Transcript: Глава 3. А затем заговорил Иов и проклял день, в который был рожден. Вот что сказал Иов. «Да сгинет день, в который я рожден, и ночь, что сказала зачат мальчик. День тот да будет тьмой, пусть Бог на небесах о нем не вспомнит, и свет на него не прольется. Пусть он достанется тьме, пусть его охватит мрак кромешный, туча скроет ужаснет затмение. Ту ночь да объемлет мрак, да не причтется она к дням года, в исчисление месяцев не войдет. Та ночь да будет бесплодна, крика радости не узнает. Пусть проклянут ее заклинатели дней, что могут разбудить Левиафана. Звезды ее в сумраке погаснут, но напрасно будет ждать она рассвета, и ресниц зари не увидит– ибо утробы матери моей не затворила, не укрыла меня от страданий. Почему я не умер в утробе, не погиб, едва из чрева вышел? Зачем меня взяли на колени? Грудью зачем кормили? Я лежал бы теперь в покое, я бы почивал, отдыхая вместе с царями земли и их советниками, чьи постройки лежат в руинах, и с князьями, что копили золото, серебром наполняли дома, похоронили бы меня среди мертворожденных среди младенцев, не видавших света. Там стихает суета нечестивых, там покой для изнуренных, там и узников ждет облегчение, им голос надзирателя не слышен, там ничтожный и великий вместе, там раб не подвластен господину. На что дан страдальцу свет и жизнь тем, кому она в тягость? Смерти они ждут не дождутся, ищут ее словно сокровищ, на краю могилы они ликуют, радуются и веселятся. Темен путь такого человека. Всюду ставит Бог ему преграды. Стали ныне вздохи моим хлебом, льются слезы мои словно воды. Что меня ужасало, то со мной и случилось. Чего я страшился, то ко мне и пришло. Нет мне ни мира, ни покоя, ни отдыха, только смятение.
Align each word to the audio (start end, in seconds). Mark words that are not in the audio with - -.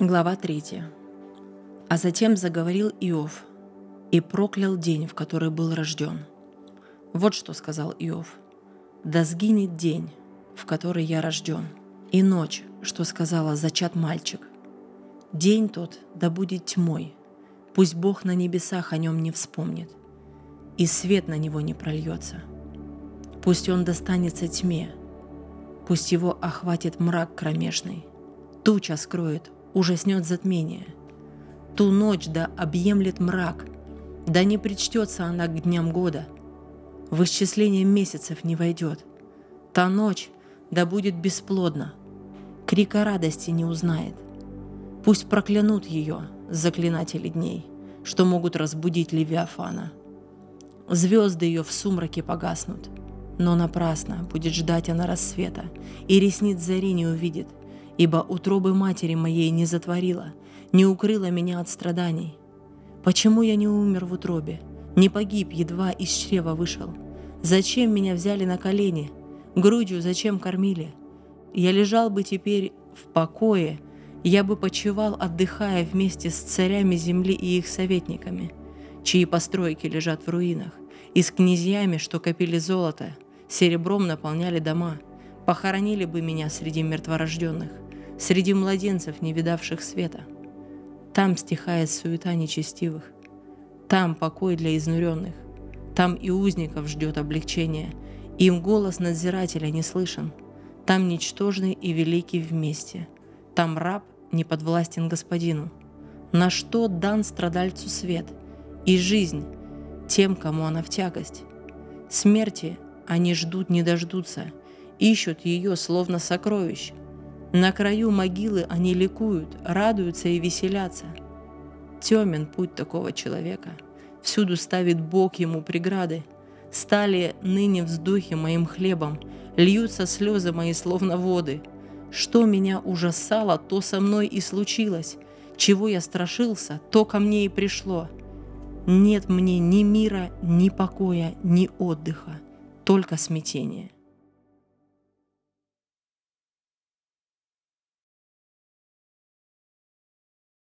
Глава 0.00 0.34
3. 0.34 0.82
А 1.90 1.96
затем 1.98 2.34
заговорил 2.34 2.88
Иов 3.02 3.44
и 4.10 4.22
проклял 4.22 4.78
день, 4.78 5.06
в 5.06 5.12
который 5.12 5.50
был 5.50 5.74
рожден. 5.74 6.20
Вот 7.12 7.34
что 7.34 7.52
сказал 7.52 7.94
Иов. 7.98 8.38
«Да 9.04 9.24
сгинет 9.24 9.76
день, 9.76 10.08
в 10.56 10.64
который 10.64 11.04
я 11.04 11.20
рожден, 11.20 11.66
и 12.12 12.22
ночь, 12.22 12.64
что 12.80 13.04
сказала 13.04 13.56
зачат 13.56 13.94
мальчик. 13.94 14.40
День 15.34 15.68
тот 15.68 15.98
да 16.14 16.30
будет 16.30 16.64
тьмой, 16.64 17.14
пусть 17.74 17.94
Бог 17.94 18.24
на 18.24 18.34
небесах 18.34 18.94
о 18.94 18.96
нем 18.96 19.22
не 19.22 19.30
вспомнит, 19.30 19.90
и 20.78 20.86
свет 20.86 21.28
на 21.28 21.36
него 21.36 21.60
не 21.60 21.74
прольется. 21.74 22.36
Пусть 23.42 23.68
он 23.68 23.84
достанется 23.84 24.48
тьме, 24.48 24.94
пусть 25.86 26.10
его 26.10 26.38
охватит 26.40 27.00
мрак 27.00 27.34
кромешный, 27.34 28.06
туча 28.64 28.96
скроет 28.96 29.50
ужаснет 29.74 30.26
затмение. 30.26 30.86
Ту 31.76 31.90
ночь 31.90 32.26
да 32.26 32.50
объемлет 32.56 33.20
мрак, 33.20 33.66
да 34.26 34.44
не 34.44 34.58
причтется 34.58 35.24
она 35.24 35.46
к 35.46 35.62
дням 35.62 35.92
года, 35.92 36.26
в 37.10 37.22
исчисление 37.24 37.84
месяцев 37.84 38.44
не 38.44 38.56
войдет. 38.56 39.04
Та 39.72 39.88
ночь 39.88 40.30
да 40.70 40.86
будет 40.86 41.16
бесплодна, 41.16 41.94
крика 42.66 43.04
радости 43.04 43.50
не 43.50 43.64
узнает. 43.64 44.14
Пусть 45.04 45.28
проклянут 45.28 45.86
ее 45.86 46.22
заклинатели 46.50 47.28
дней, 47.28 47.66
что 48.04 48.24
могут 48.24 48.56
разбудить 48.56 49.12
Левиафана. 49.12 49.92
Звезды 50.88 51.46
ее 51.46 51.62
в 51.62 51.72
сумраке 51.72 52.22
погаснут, 52.22 52.90
но 53.38 53.54
напрасно 53.54 54.28
будет 54.30 54.52
ждать 54.52 54.88
она 54.88 55.06
рассвета, 55.06 55.64
и 56.08 56.18
ресниц 56.18 56.60
зари 56.60 56.92
не 56.92 57.06
увидит– 57.06 57.46
ибо 58.00 58.24
утробы 58.26 58.72
матери 58.72 59.14
моей 59.14 59.50
не 59.50 59.66
затворила, 59.66 60.32
не 60.72 60.86
укрыла 60.86 61.28
меня 61.28 61.60
от 61.60 61.68
страданий. 61.68 62.38
Почему 63.04 63.42
я 63.42 63.56
не 63.56 63.68
умер 63.68 64.06
в 64.06 64.14
утробе, 64.14 64.62
не 64.96 65.10
погиб, 65.10 65.52
едва 65.52 65.90
из 65.90 66.08
чрева 66.08 66.54
вышел? 66.54 66.94
Зачем 67.42 67.92
меня 67.92 68.14
взяли 68.14 68.46
на 68.46 68.56
колени? 68.56 69.10
Грудью 69.54 70.00
зачем 70.00 70.38
кормили? 70.38 70.94
Я 71.52 71.72
лежал 71.72 72.08
бы 72.08 72.22
теперь 72.22 72.72
в 72.94 73.04
покое, 73.12 73.78
я 74.24 74.44
бы 74.44 74.56
почивал, 74.56 75.18
отдыхая 75.20 75.84
вместе 75.84 76.30
с 76.30 76.36
царями 76.36 76.96
земли 76.96 77.34
и 77.34 77.58
их 77.58 77.66
советниками, 77.66 78.50
чьи 79.04 79.26
постройки 79.26 79.86
лежат 79.86 80.26
в 80.26 80.30
руинах, 80.30 80.72
и 81.12 81.20
с 81.20 81.30
князьями, 81.30 81.98
что 81.98 82.18
копили 82.18 82.56
золото, 82.56 83.14
серебром 83.46 84.06
наполняли 84.06 84.58
дома, 84.58 84.98
похоронили 85.44 86.06
бы 86.06 86.22
меня 86.22 86.48
среди 86.48 86.82
мертворожденных 86.82 87.68
среди 88.20 88.52
младенцев, 88.52 89.22
не 89.22 89.32
видавших 89.32 89.82
света. 89.82 90.20
Там 91.14 91.36
стихает 91.36 91.90
суета 91.90 92.34
нечестивых, 92.34 93.10
там 93.88 94.14
покой 94.14 94.56
для 94.56 94.76
изнуренных, 94.76 95.34
там 95.96 96.14
и 96.14 96.30
узников 96.30 96.86
ждет 96.86 97.18
облегчение, 97.18 97.92
им 98.38 98.62
голос 98.62 99.00
надзирателя 99.00 99.70
не 99.70 99.82
слышен, 99.82 100.32
там 100.86 101.08
ничтожный 101.08 101.72
и 101.72 101.92
великий 101.92 102.40
вместе, 102.40 103.08
там 103.54 103.76
раб 103.78 104.04
не 104.32 104.44
подвластен 104.44 105.08
господину. 105.08 105.72
На 106.32 106.50
что 106.50 106.88
дан 106.88 107.24
страдальцу 107.24 107.88
свет 107.88 108.26
и 108.86 108.98
жизнь 108.98 109.44
тем, 110.08 110.36
кому 110.36 110.64
она 110.64 110.82
в 110.82 110.88
тягость? 110.88 111.42
Смерти 112.08 112.78
они 113.06 113.34
ждут 113.34 113.70
не 113.70 113.82
дождутся, 113.82 114.52
ищут 114.98 115.44
ее 115.44 115.74
словно 115.74 116.18
сокровищ, 116.18 116.92
на 117.52 117.72
краю 117.72 118.10
могилы 118.10 118.64
они 118.68 118.94
ликуют, 118.94 119.56
радуются 119.64 120.28
и 120.28 120.38
веселятся. 120.38 121.06
Темен 122.00 122.46
путь 122.46 122.74
такого 122.74 123.12
человека. 123.12 123.70
Всюду 124.22 124.56
ставит 124.56 125.00
Бог 125.00 125.36
ему 125.36 125.62
преграды. 125.62 126.24
Стали 126.70 127.34
ныне 127.42 127.82
вздохи 127.82 128.34
моим 128.34 128.66
хлебом, 128.66 129.18
льются 129.56 130.06
слезы 130.06 130.52
мои 130.52 130.72
словно 130.72 131.16
воды. 131.16 131.60
Что 132.12 132.44
меня 132.44 132.80
ужасало, 132.80 133.58
то 133.58 133.80
со 133.80 134.00
мной 134.00 134.28
и 134.28 134.40
случилось. 134.40 135.16
Чего 135.56 135.88
я 135.88 136.00
страшился, 136.00 136.80
то 136.90 137.04
ко 137.04 137.18
мне 137.18 137.44
и 137.44 137.48
пришло. 137.48 138.08
Нет 138.86 139.28
мне 139.28 139.58
ни 139.58 139.82
мира, 139.82 140.30
ни 140.42 140.68
покоя, 140.68 141.34
ни 141.42 141.68
отдыха, 141.78 142.40
только 142.84 143.16
смятение. 143.16 143.90